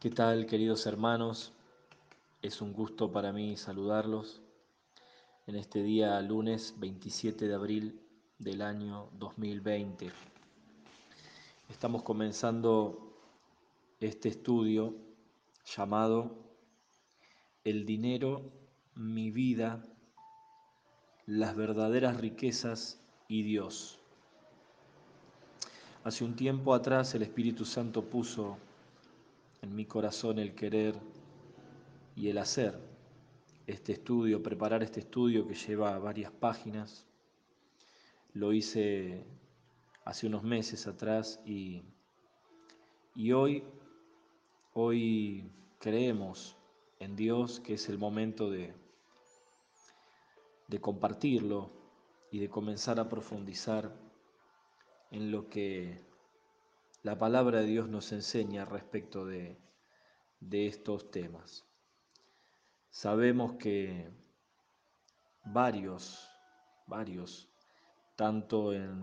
¿Qué 0.00 0.08
tal, 0.08 0.46
queridos 0.46 0.86
hermanos? 0.86 1.52
Es 2.40 2.62
un 2.62 2.72
gusto 2.72 3.12
para 3.12 3.34
mí 3.34 3.58
saludarlos 3.58 4.40
en 5.46 5.56
este 5.56 5.82
día 5.82 6.18
lunes 6.22 6.74
27 6.78 7.46
de 7.46 7.54
abril 7.54 8.00
del 8.38 8.62
año 8.62 9.10
2020. 9.18 10.10
Estamos 11.68 12.02
comenzando 12.02 13.14
este 14.00 14.30
estudio 14.30 14.94
llamado 15.66 16.34
El 17.62 17.84
dinero, 17.84 18.40
mi 18.94 19.30
vida, 19.30 19.84
las 21.26 21.54
verdaderas 21.54 22.18
riquezas 22.18 23.02
y 23.28 23.42
Dios. 23.42 23.98
Hace 26.04 26.24
un 26.24 26.36
tiempo 26.36 26.72
atrás 26.72 27.14
el 27.14 27.20
Espíritu 27.20 27.66
Santo 27.66 28.02
puso 28.02 28.56
en 29.62 29.74
mi 29.74 29.86
corazón 29.86 30.38
el 30.38 30.54
querer 30.54 30.94
y 32.16 32.28
el 32.28 32.38
hacer 32.38 32.78
este 33.66 33.92
estudio, 33.92 34.42
preparar 34.42 34.82
este 34.82 35.00
estudio 35.00 35.46
que 35.46 35.54
lleva 35.54 35.98
varias 35.98 36.32
páginas. 36.32 37.06
Lo 38.32 38.52
hice 38.52 39.24
hace 40.04 40.26
unos 40.26 40.42
meses 40.42 40.86
atrás 40.86 41.40
y, 41.44 41.82
y 43.14 43.32
hoy, 43.32 43.64
hoy 44.72 45.50
creemos 45.78 46.56
en 46.98 47.16
Dios 47.16 47.60
que 47.60 47.74
es 47.74 47.88
el 47.88 47.98
momento 47.98 48.50
de, 48.50 48.74
de 50.68 50.80
compartirlo 50.80 51.70
y 52.30 52.38
de 52.38 52.48
comenzar 52.48 53.00
a 53.00 53.08
profundizar 53.08 53.94
en 55.10 55.30
lo 55.30 55.48
que 55.48 56.09
la 57.02 57.18
palabra 57.18 57.60
de 57.60 57.66
Dios 57.66 57.88
nos 57.88 58.12
enseña 58.12 58.64
respecto 58.64 59.24
de, 59.24 59.58
de 60.40 60.66
estos 60.66 61.10
temas. 61.10 61.66
Sabemos 62.90 63.54
que 63.54 64.10
varios, 65.44 66.28
varios, 66.86 67.48
tanto 68.16 68.72
en, 68.72 69.02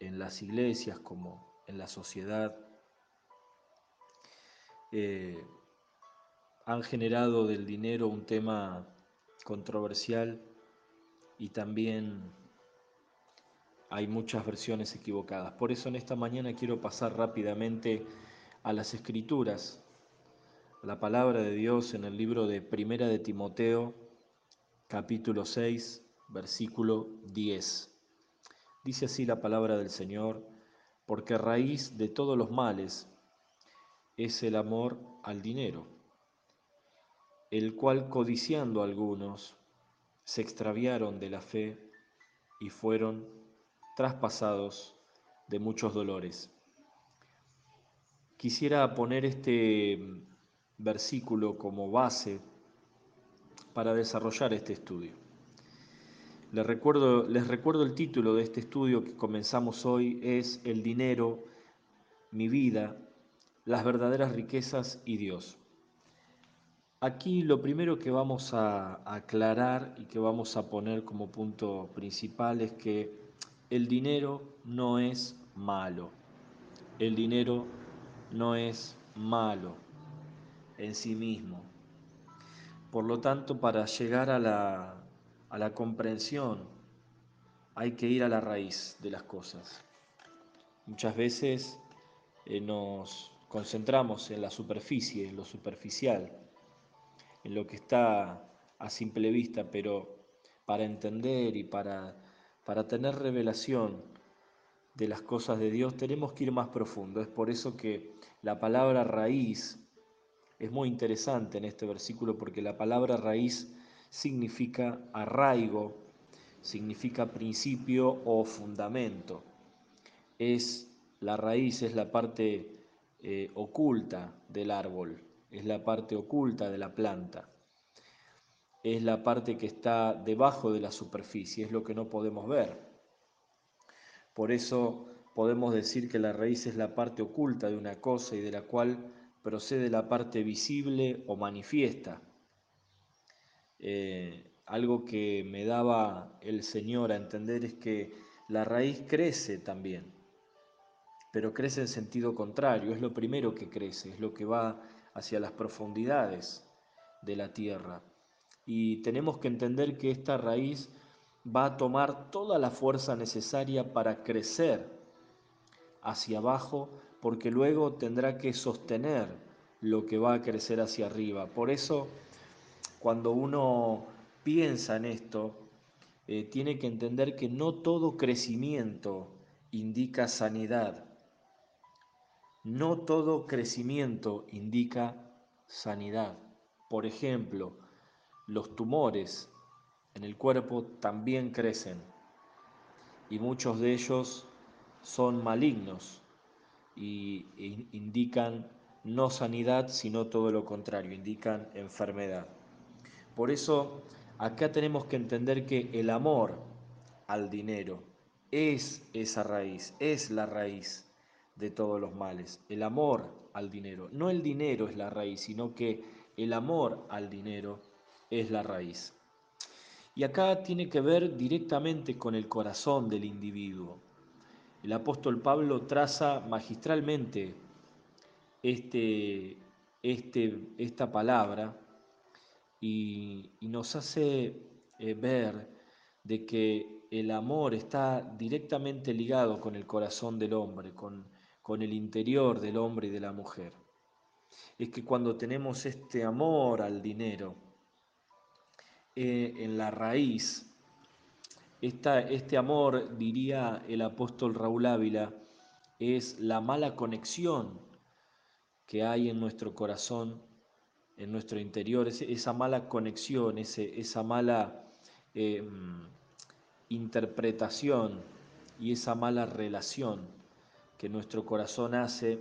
en 0.00 0.18
las 0.18 0.42
iglesias 0.42 0.98
como 1.00 1.62
en 1.66 1.78
la 1.78 1.88
sociedad, 1.88 2.56
eh, 4.92 5.42
han 6.64 6.82
generado 6.82 7.46
del 7.46 7.64
dinero 7.64 8.08
un 8.08 8.26
tema 8.26 8.88
controversial 9.44 10.42
y 11.38 11.50
también 11.50 12.32
hay 13.96 14.06
muchas 14.06 14.44
versiones 14.44 14.94
equivocadas. 14.94 15.54
Por 15.54 15.72
eso 15.72 15.88
en 15.88 15.96
esta 15.96 16.16
mañana 16.16 16.54
quiero 16.54 16.82
pasar 16.82 17.16
rápidamente 17.16 18.04
a 18.62 18.74
las 18.74 18.92
escrituras, 18.92 19.82
a 20.82 20.86
la 20.86 21.00
palabra 21.00 21.40
de 21.40 21.52
Dios 21.52 21.94
en 21.94 22.04
el 22.04 22.14
libro 22.14 22.46
de 22.46 22.60
Primera 22.60 23.08
de 23.08 23.18
Timoteo, 23.18 23.94
capítulo 24.86 25.46
6, 25.46 26.04
versículo 26.28 27.08
10. 27.32 27.90
Dice 28.84 29.06
así 29.06 29.24
la 29.24 29.40
palabra 29.40 29.78
del 29.78 29.88
Señor, 29.88 30.46
porque 31.06 31.38
raíz 31.38 31.96
de 31.96 32.08
todos 32.08 32.36
los 32.36 32.50
males 32.50 33.08
es 34.18 34.42
el 34.42 34.56
amor 34.56 34.98
al 35.22 35.40
dinero, 35.40 35.86
el 37.50 37.74
cual 37.74 38.10
codiciando 38.10 38.82
algunos 38.82 39.56
se 40.24 40.42
extraviaron 40.42 41.18
de 41.18 41.30
la 41.30 41.40
fe 41.40 41.78
y 42.60 42.68
fueron 42.68 43.45
traspasados 43.96 44.94
de 45.48 45.58
muchos 45.58 45.94
dolores. 45.94 46.50
Quisiera 48.36 48.94
poner 48.94 49.24
este 49.24 49.98
versículo 50.76 51.56
como 51.56 51.90
base 51.90 52.38
para 53.72 53.94
desarrollar 53.94 54.52
este 54.52 54.74
estudio. 54.74 55.12
Les 56.52 56.66
recuerdo, 56.66 57.26
les 57.26 57.48
recuerdo 57.48 57.84
el 57.84 57.94
título 57.94 58.34
de 58.34 58.42
este 58.42 58.60
estudio 58.60 59.02
que 59.02 59.16
comenzamos 59.16 59.86
hoy, 59.86 60.20
es 60.22 60.60
El 60.64 60.82
dinero, 60.82 61.44
mi 62.30 62.48
vida, 62.48 62.98
las 63.64 63.82
verdaderas 63.82 64.32
riquezas 64.32 65.00
y 65.06 65.16
Dios. 65.16 65.56
Aquí 67.00 67.42
lo 67.42 67.62
primero 67.62 67.98
que 67.98 68.10
vamos 68.10 68.52
a 68.52 69.00
aclarar 69.10 69.94
y 69.96 70.04
que 70.04 70.18
vamos 70.18 70.58
a 70.58 70.68
poner 70.68 71.04
como 71.04 71.30
punto 71.30 71.90
principal 71.94 72.60
es 72.60 72.72
que 72.72 73.25
el 73.70 73.88
dinero 73.88 74.42
no 74.64 74.98
es 74.98 75.36
malo. 75.54 76.10
El 76.98 77.14
dinero 77.14 77.66
no 78.30 78.54
es 78.54 78.96
malo 79.14 79.76
en 80.78 80.94
sí 80.94 81.14
mismo. 81.14 81.62
Por 82.90 83.04
lo 83.04 83.20
tanto, 83.20 83.60
para 83.60 83.84
llegar 83.86 84.30
a 84.30 84.38
la, 84.38 84.94
a 85.50 85.58
la 85.58 85.74
comprensión 85.74 86.64
hay 87.74 87.92
que 87.92 88.06
ir 88.06 88.22
a 88.22 88.28
la 88.28 88.40
raíz 88.40 88.96
de 89.00 89.10
las 89.10 89.24
cosas. 89.24 89.82
Muchas 90.86 91.16
veces 91.16 91.78
eh, 92.46 92.60
nos 92.60 93.32
concentramos 93.48 94.30
en 94.30 94.40
la 94.40 94.50
superficie, 94.50 95.28
en 95.28 95.36
lo 95.36 95.44
superficial, 95.44 96.32
en 97.44 97.54
lo 97.54 97.66
que 97.66 97.76
está 97.76 98.48
a 98.78 98.90
simple 98.90 99.30
vista, 99.30 99.70
pero 99.70 100.16
para 100.64 100.84
entender 100.84 101.56
y 101.56 101.64
para 101.64 102.14
para 102.66 102.88
tener 102.88 103.14
revelación 103.14 104.02
de 104.96 105.06
las 105.06 105.22
cosas 105.22 105.58
de 105.60 105.70
Dios 105.70 105.96
tenemos 105.96 106.32
que 106.32 106.44
ir 106.44 106.52
más 106.52 106.68
profundo. 106.68 107.20
Es 107.20 107.28
por 107.28 107.48
eso 107.48 107.76
que 107.76 108.10
la 108.42 108.58
palabra 108.58 109.04
raíz 109.04 109.78
es 110.58 110.72
muy 110.72 110.88
interesante 110.88 111.58
en 111.58 111.64
este 111.64 111.86
versículo 111.86 112.36
porque 112.36 112.62
la 112.62 112.76
palabra 112.76 113.16
raíz 113.16 113.72
significa 114.10 115.00
arraigo, 115.12 115.96
significa 116.60 117.32
principio 117.32 118.20
o 118.24 118.44
fundamento. 118.44 119.44
Es 120.38 120.90
la 121.20 121.36
raíz, 121.36 121.82
es 121.82 121.94
la 121.94 122.10
parte 122.10 122.66
eh, 123.20 123.50
oculta 123.54 124.34
del 124.48 124.72
árbol, 124.72 125.22
es 125.52 125.64
la 125.64 125.84
parte 125.84 126.16
oculta 126.16 126.68
de 126.68 126.78
la 126.78 126.94
planta 126.94 127.48
es 128.94 129.02
la 129.02 129.24
parte 129.24 129.58
que 129.58 129.66
está 129.66 130.14
debajo 130.14 130.72
de 130.72 130.78
la 130.78 130.92
superficie, 130.92 131.64
es 131.64 131.72
lo 131.72 131.82
que 131.82 131.92
no 131.92 132.08
podemos 132.08 132.48
ver. 132.48 132.78
Por 134.32 134.52
eso 134.52 135.08
podemos 135.34 135.74
decir 135.74 136.08
que 136.08 136.20
la 136.20 136.32
raíz 136.32 136.66
es 136.66 136.76
la 136.76 136.94
parte 136.94 137.20
oculta 137.20 137.68
de 137.68 137.76
una 137.76 138.00
cosa 138.00 138.36
y 138.36 138.40
de 138.40 138.52
la 138.52 138.62
cual 138.62 139.12
procede 139.42 139.90
la 139.90 140.08
parte 140.08 140.44
visible 140.44 141.24
o 141.26 141.34
manifiesta. 141.34 142.22
Eh, 143.80 144.52
algo 144.66 145.04
que 145.04 145.44
me 145.44 145.64
daba 145.64 146.38
el 146.40 146.62
Señor 146.62 147.10
a 147.10 147.16
entender 147.16 147.64
es 147.64 147.74
que 147.74 148.14
la 148.48 148.64
raíz 148.64 149.02
crece 149.08 149.58
también, 149.58 150.14
pero 151.32 151.52
crece 151.52 151.80
en 151.80 151.88
sentido 151.88 152.36
contrario, 152.36 152.94
es 152.94 153.00
lo 153.00 153.12
primero 153.12 153.52
que 153.52 153.68
crece, 153.68 154.10
es 154.10 154.20
lo 154.20 154.32
que 154.32 154.44
va 154.44 154.80
hacia 155.12 155.40
las 155.40 155.50
profundidades 155.50 156.64
de 157.22 157.34
la 157.34 157.52
tierra 157.52 158.00
y 158.66 158.96
tenemos 158.96 159.38
que 159.38 159.46
entender 159.46 159.96
que 159.96 160.10
esta 160.10 160.36
raíz 160.36 160.90
va 161.46 161.64
a 161.64 161.76
tomar 161.76 162.30
toda 162.30 162.58
la 162.58 162.70
fuerza 162.70 163.14
necesaria 163.14 163.92
para 163.92 164.24
crecer 164.24 164.90
hacia 166.02 166.38
abajo, 166.38 166.88
porque 167.20 167.52
luego 167.52 167.94
tendrá 167.94 168.38
que 168.38 168.52
sostener 168.52 169.28
lo 169.80 170.04
que 170.04 170.18
va 170.18 170.34
a 170.34 170.42
crecer 170.42 170.80
hacia 170.80 171.06
arriba. 171.06 171.46
Por 171.46 171.70
eso, 171.70 172.08
cuando 172.98 173.30
uno 173.30 174.04
piensa 174.42 174.96
en 174.96 175.04
esto, 175.04 175.54
eh, 176.26 176.42
tiene 176.44 176.78
que 176.78 176.88
entender 176.88 177.36
que 177.36 177.48
no 177.48 177.74
todo 177.74 178.16
crecimiento 178.16 179.28
indica 179.70 180.26
sanidad. 180.26 181.04
No 182.64 182.98
todo 182.98 183.46
crecimiento 183.46 184.44
indica 184.50 185.14
sanidad. 185.68 186.36
Por 186.90 187.06
ejemplo, 187.06 187.76
los 188.46 188.74
tumores 188.76 189.48
en 190.14 190.24
el 190.24 190.36
cuerpo 190.36 190.84
también 191.00 191.50
crecen 191.50 192.00
y 193.28 193.38
muchos 193.38 193.80
de 193.80 193.92
ellos 193.92 194.46
son 195.02 195.42
malignos 195.42 196.22
y 196.94 197.46
indican 197.92 198.68
no 199.04 199.30
sanidad, 199.30 199.88
sino 199.88 200.26
todo 200.26 200.50
lo 200.50 200.64
contrario, 200.64 201.12
indican 201.12 201.68
enfermedad. 201.74 202.48
Por 203.34 203.50
eso 203.50 204.02
acá 204.38 204.72
tenemos 204.72 205.04
que 205.04 205.16
entender 205.16 205.66
que 205.66 205.90
el 205.92 206.10
amor 206.10 206.58
al 207.26 207.50
dinero 207.50 208.02
es 208.50 209.08
esa 209.12 209.42
raíz, 209.42 209.94
es 210.00 210.30
la 210.30 210.46
raíz 210.46 211.06
de 211.56 211.70
todos 211.70 212.00
los 212.00 212.14
males. 212.14 212.60
El 212.68 212.82
amor 212.82 213.28
al 213.52 213.70
dinero. 213.70 214.08
No 214.12 214.30
el 214.30 214.42
dinero 214.42 214.88
es 214.88 214.96
la 214.96 215.10
raíz, 215.10 215.40
sino 215.40 215.74
que 215.74 216.04
el 216.36 216.52
amor 216.52 217.06
al 217.08 217.30
dinero 217.30 217.80
es 218.30 218.50
la 218.50 218.62
raíz. 218.62 219.14
Y 220.14 220.24
acá 220.24 220.62
tiene 220.62 220.88
que 220.88 221.00
ver 221.00 221.36
directamente 221.36 222.16
con 222.16 222.34
el 222.34 222.48
corazón 222.48 223.08
del 223.08 223.24
individuo. 223.24 224.00
El 224.82 224.92
apóstol 224.92 225.42
Pablo 225.42 225.82
traza 225.82 226.40
magistralmente 226.40 227.54
este, 228.62 229.56
este, 230.02 230.58
esta 230.78 231.10
palabra 231.10 231.76
y, 232.80 233.50
nos 233.60 233.94
hace 233.96 234.56
eh, 234.98 235.14
ver 235.14 235.68
de 236.24 236.46
que 236.46 236.86
el 237.10 237.30
amor 237.30 237.74
está 237.74 238.20
directamente 238.20 239.12
ligado 239.12 239.60
con 239.60 239.76
el 239.76 239.86
corazón 239.86 240.38
del 240.38 240.54
hombre, 240.54 240.94
con, 240.94 241.26
con 241.62 241.82
el 241.82 241.92
interior 241.92 242.60
del 242.60 242.76
hombre 242.76 243.08
y 243.08 243.10
de 243.10 243.20
la 243.20 243.32
mujer. 243.32 243.72
Es 244.78 244.90
que 244.90 245.04
cuando 245.04 245.36
tenemos 245.36 245.84
este 245.84 246.24
amor 246.24 246.80
al 246.80 247.02
dinero, 247.02 247.65
eh, 249.16 249.54
en 249.58 249.78
la 249.78 249.90
raíz, 249.90 250.70
este 251.80 252.56
amor, 252.56 253.16
diría 253.16 253.82
el 253.88 254.02
apóstol 254.02 254.54
Raúl 254.54 254.86
Ávila, 254.86 255.32
es 255.98 256.38
la 256.38 256.60
mala 256.60 256.94
conexión 256.96 257.80
que 258.86 259.04
hay 259.04 259.30
en 259.30 259.40
nuestro 259.40 259.74
corazón, 259.74 260.40
en 261.16 261.32
nuestro 261.32 261.58
interior, 261.58 262.08
esa 262.08 262.52
mala 262.52 262.88
conexión, 262.88 263.56
esa 263.56 264.22
mala 264.22 264.84
em, 265.34 266.06
interpretación 266.90 268.20
y 268.78 268.92
esa 268.92 269.14
mala 269.14 269.46
relación 269.46 270.20
que 270.98 271.08
nuestro 271.08 271.44
corazón 271.46 271.94
hace 271.94 272.38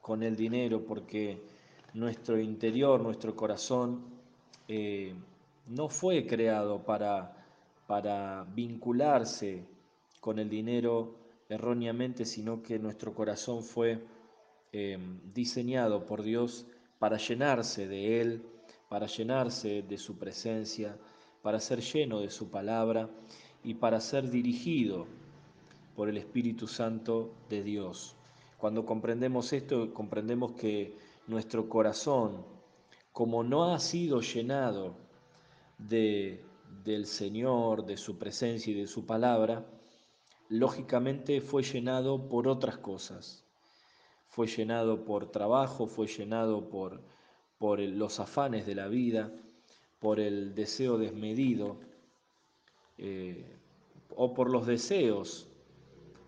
con 0.00 0.22
el 0.22 0.36
dinero, 0.36 0.84
porque 0.84 1.42
nuestro 1.94 2.38
interior, 2.38 3.00
nuestro 3.00 3.34
corazón, 3.34 4.04
eh, 4.68 5.14
no 5.66 5.88
fue 5.88 6.26
creado 6.26 6.84
para 6.84 7.40
para 7.90 8.44
vincularse 8.54 9.66
con 10.20 10.38
el 10.38 10.48
dinero 10.48 11.16
erróneamente, 11.48 12.24
sino 12.24 12.62
que 12.62 12.78
nuestro 12.78 13.12
corazón 13.12 13.64
fue 13.64 14.06
em, 14.70 15.18
diseñado 15.34 16.06
por 16.06 16.22
Dios 16.22 16.68
para 17.00 17.16
llenarse 17.16 17.88
de 17.88 18.20
Él, 18.20 18.42
para 18.88 19.08
llenarse 19.08 19.82
de 19.82 19.98
su 19.98 20.16
presencia, 20.16 20.96
para 21.42 21.58
ser 21.58 21.80
lleno 21.80 22.20
de 22.20 22.30
su 22.30 22.48
palabra 22.48 23.10
y 23.64 23.74
para 23.74 24.00
ser 24.00 24.30
dirigido 24.30 25.08
por 25.96 26.08
el 26.08 26.16
Espíritu 26.16 26.68
Santo 26.68 27.32
de 27.48 27.64
Dios. 27.64 28.14
Cuando 28.56 28.86
comprendemos 28.86 29.52
esto, 29.52 29.92
comprendemos 29.92 30.52
que 30.52 30.94
nuestro 31.26 31.68
corazón, 31.68 32.46
como 33.10 33.42
no 33.42 33.74
ha 33.74 33.80
sido 33.80 34.20
llenado 34.20 35.09
de 35.88 36.44
del 36.84 37.06
Señor, 37.06 37.84
de 37.84 37.96
su 37.96 38.18
presencia 38.18 38.72
y 38.72 38.80
de 38.80 38.86
su 38.86 39.04
palabra, 39.04 39.64
lógicamente 40.48 41.40
fue 41.40 41.62
llenado 41.62 42.28
por 42.28 42.48
otras 42.48 42.78
cosas. 42.78 43.44
Fue 44.28 44.46
llenado 44.46 45.04
por 45.04 45.30
trabajo, 45.30 45.86
fue 45.86 46.06
llenado 46.06 46.68
por, 46.68 47.02
por 47.58 47.80
los 47.80 48.20
afanes 48.20 48.66
de 48.66 48.74
la 48.74 48.88
vida, 48.88 49.32
por 49.98 50.20
el 50.20 50.54
deseo 50.54 50.98
desmedido, 50.98 51.78
eh, 52.96 53.44
o 54.16 54.32
por 54.32 54.50
los 54.50 54.66
deseos, 54.66 55.48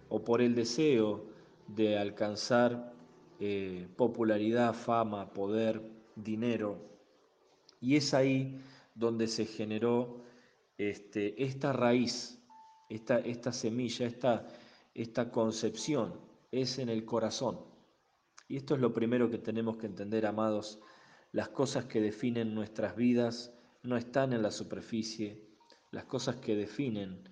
o 0.08 0.22
por 0.22 0.42
el 0.42 0.54
deseo 0.54 1.24
de 1.68 1.96
alcanzar 1.96 2.92
eh, 3.40 3.88
popularidad, 3.96 4.74
fama, 4.74 5.32
poder, 5.32 5.80
dinero. 6.16 6.76
Y 7.80 7.96
es 7.96 8.12
ahí 8.12 8.60
donde 8.94 9.26
se 9.26 9.46
generó 9.46 10.22
este, 10.78 11.42
esta 11.42 11.72
raíz, 11.72 12.42
esta, 12.88 13.18
esta 13.18 13.52
semilla, 13.52 14.06
esta, 14.06 14.48
esta 14.94 15.30
concepción 15.30 16.20
es 16.50 16.78
en 16.78 16.88
el 16.88 17.04
corazón. 17.04 17.60
Y 18.48 18.56
esto 18.56 18.74
es 18.74 18.80
lo 18.80 18.92
primero 18.92 19.30
que 19.30 19.38
tenemos 19.38 19.76
que 19.78 19.86
entender, 19.86 20.26
amados. 20.26 20.80
Las 21.32 21.48
cosas 21.48 21.86
que 21.86 22.00
definen 22.00 22.54
nuestras 22.54 22.96
vidas 22.96 23.54
no 23.82 23.96
están 23.96 24.32
en 24.32 24.42
la 24.42 24.50
superficie. 24.50 25.48
Las 25.90 26.04
cosas 26.04 26.36
que 26.36 26.54
definen 26.54 27.28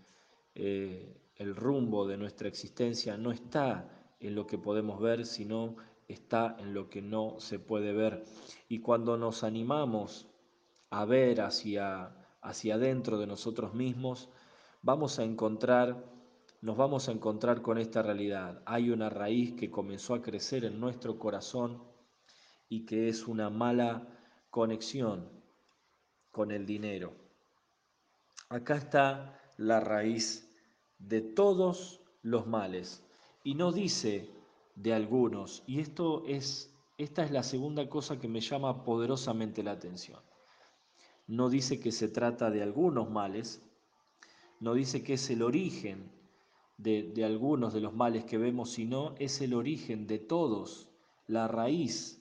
eh, 0.55 1.21
el 1.37 1.55
rumbo 1.55 2.07
de 2.07 2.17
nuestra 2.17 2.49
existencia 2.49 3.17
no 3.17 3.33
está 3.33 3.91
en 4.21 4.35
lo 4.35 4.47
que 4.47 4.59
podemos 4.59 5.01
ver, 5.01 5.27
sino 5.27 5.77
está 6.09 6.57
en 6.59 6.75
lo 6.75 6.89
que 6.89 7.03
no 7.03 7.37
se 7.39 7.59
puede 7.59 7.93
ver. 7.93 8.25
Y 8.69 8.81
cuando 8.81 9.17
nos 9.17 9.45
animamos 9.45 10.29
a 10.91 11.05
ver 11.05 11.41
hacia 11.41 12.17
hacia 12.43 12.75
adentro 12.75 13.19
de 13.19 13.27
nosotros 13.27 13.75
mismos, 13.75 14.29
vamos 14.83 15.19
a 15.19 15.25
encontrar, 15.25 16.05
nos 16.63 16.77
vamos 16.77 17.09
a 17.09 17.13
encontrar 17.13 17.63
con 17.63 17.79
esta 17.79 18.03
realidad. 18.03 18.63
Hay 18.67 18.91
una 18.91 19.11
raíz 19.11 19.55
que 19.55 19.71
comenzó 19.71 20.15
a 20.15 20.23
crecer 20.23 20.65
en 20.65 20.81
nuestro 20.81 21.19
corazón 21.19 21.83
y 22.69 22.87
que 22.87 23.09
es 23.09 23.27
una 23.27 23.51
mala 23.51 24.09
conexión 24.51 25.29
con 26.31 26.51
el 26.51 26.67
dinero. 26.67 27.15
Acá 28.49 28.77
está 28.77 29.41
la 29.57 29.81
raíz 29.81 30.49
de 30.99 31.21
todos 31.21 32.01
los 32.23 32.47
males 32.47 33.05
y 33.45 33.55
no 33.55 33.73
dice 33.73 34.31
de 34.75 34.95
algunos, 34.95 35.63
y 35.67 35.81
esto 35.81 36.25
es 36.27 36.67
esta 36.97 37.25
es 37.25 37.31
la 37.31 37.43
segunda 37.43 37.89
cosa 37.89 38.19
que 38.19 38.29
me 38.29 38.43
llama 38.43 38.85
poderosamente 38.85 39.63
la 39.63 39.73
atención 39.73 40.21
no 41.31 41.49
dice 41.49 41.79
que 41.79 41.93
se 41.93 42.09
trata 42.09 42.51
de 42.51 42.61
algunos 42.61 43.09
males, 43.09 43.63
no 44.59 44.75
dice 44.75 45.05
que 45.05 45.13
es 45.15 45.31
el 45.31 45.43
origen 45.43 46.11
de, 46.77 47.25
algunos 47.25 47.73
de 47.73 47.81
los 47.81 47.95
males 47.95 48.25
que 48.25 48.37
vemos, 48.37 48.73
sino 48.73 49.15
es 49.17 49.41
el 49.41 49.55
origen 49.55 50.09
de 50.09 50.19
todos, 50.19 50.89
la 51.29 51.47
raíz, 51.47 52.21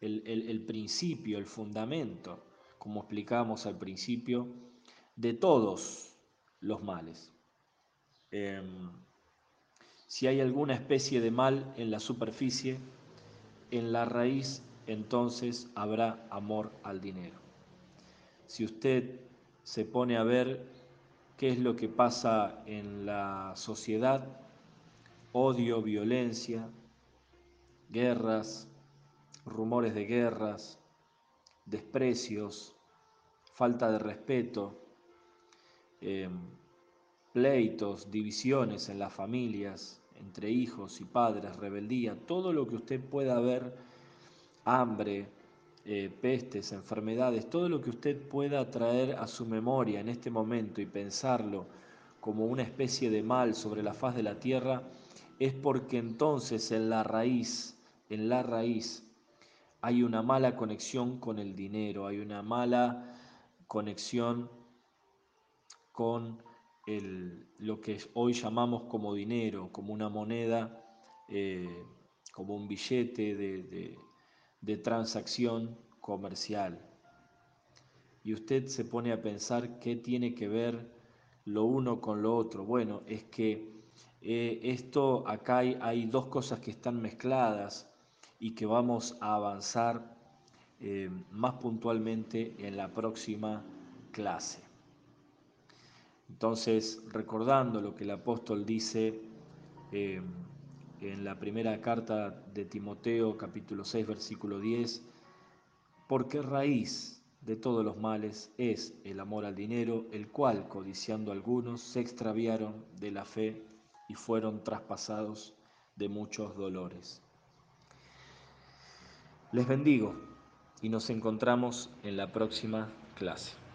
el, 0.00 0.64
principio, 0.66 1.38
el 1.38 1.46
fundamento, 1.46 2.44
como 2.78 3.02
explicábamos 3.02 3.64
al 3.64 3.78
principio, 3.78 4.48
de 5.14 5.32
todos 5.32 6.16
los 6.58 6.82
males. 6.82 7.32
Em, 8.32 8.90
si 10.08 10.26
hay 10.26 10.40
alguna 10.40 10.74
especie 10.74 11.20
de 11.20 11.30
mal 11.30 11.72
en 11.76 11.92
la 11.92 12.00
superficie, 12.00 12.80
en 13.70 13.92
la 13.92 14.04
raíz 14.04 14.64
entonces 14.88 15.70
habrá 15.76 16.26
amor 16.30 16.72
al 16.82 17.00
dinero 17.00 17.45
si 18.46 18.64
usted 18.64 19.20
se 19.62 19.84
pone 19.84 20.16
a 20.16 20.22
ver 20.22 20.66
qué 21.36 21.50
es 21.50 21.58
lo 21.58 21.76
que 21.76 21.88
pasa 21.88 22.62
en 22.66 23.04
la 23.06 23.52
sociedad, 23.56 24.26
odio, 25.32 25.82
violencia, 25.82 26.68
guerras, 27.90 28.68
rumores 29.44 29.94
de 29.94 30.06
guerras, 30.06 30.78
desprecios, 31.66 32.74
falta 33.52 33.90
de 33.90 33.98
respeto, 33.98 34.80
em, 36.00 36.38
pleitos, 37.32 38.10
divisiones 38.10 38.88
en 38.88 38.98
las 38.98 39.12
familias, 39.12 40.00
entre 40.14 40.50
hijos 40.50 41.00
y 41.00 41.04
padres, 41.04 41.56
rebeldía, 41.56 42.16
todo 42.26 42.52
lo 42.52 42.66
que 42.66 42.76
usted 42.76 43.00
pueda 43.00 43.38
ver, 43.40 43.76
hambre, 44.64 45.28
eh, 45.88 46.10
pestes, 46.20 46.72
enfermedades, 46.72 47.48
todo 47.48 47.68
lo 47.68 47.80
que 47.80 47.90
usted 47.90 48.20
pueda 48.28 48.68
traer 48.72 49.14
a 49.14 49.28
su 49.28 49.46
memoria 49.46 50.00
en 50.00 50.08
este 50.08 50.32
momento 50.32 50.80
y 50.80 50.86
pensarlo 50.86 51.66
como 52.20 52.46
una 52.46 52.62
especie 52.62 53.08
de 53.08 53.22
mal 53.22 53.54
sobre 53.54 53.84
la 53.84 53.94
faz 53.94 54.16
de 54.16 54.24
la 54.24 54.40
tierra, 54.40 54.82
es 55.38 55.52
porque 55.52 55.98
entonces 55.98 56.72
en 56.72 56.90
la 56.90 57.04
raíz, 57.04 57.80
en 58.10 58.28
la 58.28 58.42
raíz, 58.42 59.06
hay 59.80 60.02
una 60.02 60.22
mala 60.22 60.56
conexión 60.56 61.20
con 61.20 61.38
el 61.38 61.54
dinero, 61.54 62.08
hay 62.08 62.18
una 62.18 62.42
mala 62.42 63.14
conexión 63.68 64.50
con 65.92 66.42
el, 66.88 67.46
lo 67.58 67.80
que 67.80 68.00
hoy 68.14 68.32
llamamos 68.32 68.82
como 68.90 69.14
dinero, 69.14 69.70
como 69.70 69.92
una 69.92 70.08
moneda, 70.08 70.84
eh, 71.28 71.84
como 72.32 72.56
un 72.56 72.66
billete 72.66 73.36
de, 73.36 73.62
de 73.62 73.98
transacción 74.82 75.78
comercial. 76.00 76.80
Y 78.22 78.34
usted 78.34 78.66
se 78.66 78.84
pone 78.84 79.12
a 79.12 79.22
pensar 79.22 79.78
qué 79.78 79.96
tiene 79.96 80.34
que 80.34 80.48
ver 80.48 80.90
lo 81.44 81.64
uno 81.64 82.00
con 82.00 82.22
lo 82.22 82.36
otro. 82.36 82.64
Bueno, 82.64 83.02
es 83.06 83.24
que 83.24 83.76
eh, 84.20 84.60
esto 84.62 85.26
acá 85.28 85.58
hay, 85.58 86.06
dos 86.06 86.26
cosas 86.26 86.58
que 86.60 86.72
están 86.72 87.00
mezcladas 87.00 87.88
y 88.40 88.54
que 88.54 88.66
vamos 88.66 89.16
a 89.20 89.34
avanzar 89.34 90.16
eh, 90.80 91.10
más 91.30 91.54
puntualmente 91.54 92.54
en 92.58 92.76
la 92.76 92.92
próxima 92.92 93.64
clase. 94.10 94.60
Entonces, 96.28 97.02
recordando 97.12 97.80
lo 97.80 97.94
que 97.94 98.04
el 98.04 98.10
apóstol 98.10 98.66
dice 98.66 99.22
eh, 99.92 100.20
en 101.00 101.24
la 101.24 101.38
primera 101.38 101.80
carta 101.80 102.30
de 102.52 102.64
Timoteo, 102.64 103.36
capítulo 103.36 103.84
6, 103.84 104.06
versículo 104.06 104.60
10, 104.60 105.02
porque 106.08 106.42
raíz 106.42 107.22
de 107.40 107.56
todos 107.56 107.84
los 107.84 107.96
males 107.96 108.52
es 108.58 108.94
el 109.04 109.20
amor 109.20 109.44
al 109.44 109.54
dinero, 109.54 110.06
el 110.12 110.28
cual, 110.28 110.68
codiciando 110.68 111.32
algunos, 111.32 111.80
se 111.80 112.00
extraviaron 112.00 112.84
de 112.98 113.10
la 113.10 113.24
fe 113.24 113.62
y 114.08 114.14
fueron 114.14 114.64
traspasados 114.64 115.54
de 115.96 116.08
muchos 116.08 116.56
dolores. 116.56 117.22
Les 119.52 119.66
bendigo 119.66 120.14
y 120.82 120.88
nos 120.88 121.08
encontramos 121.10 121.90
en 122.02 122.16
la 122.16 122.32
próxima 122.32 122.88
clase. 123.14 123.65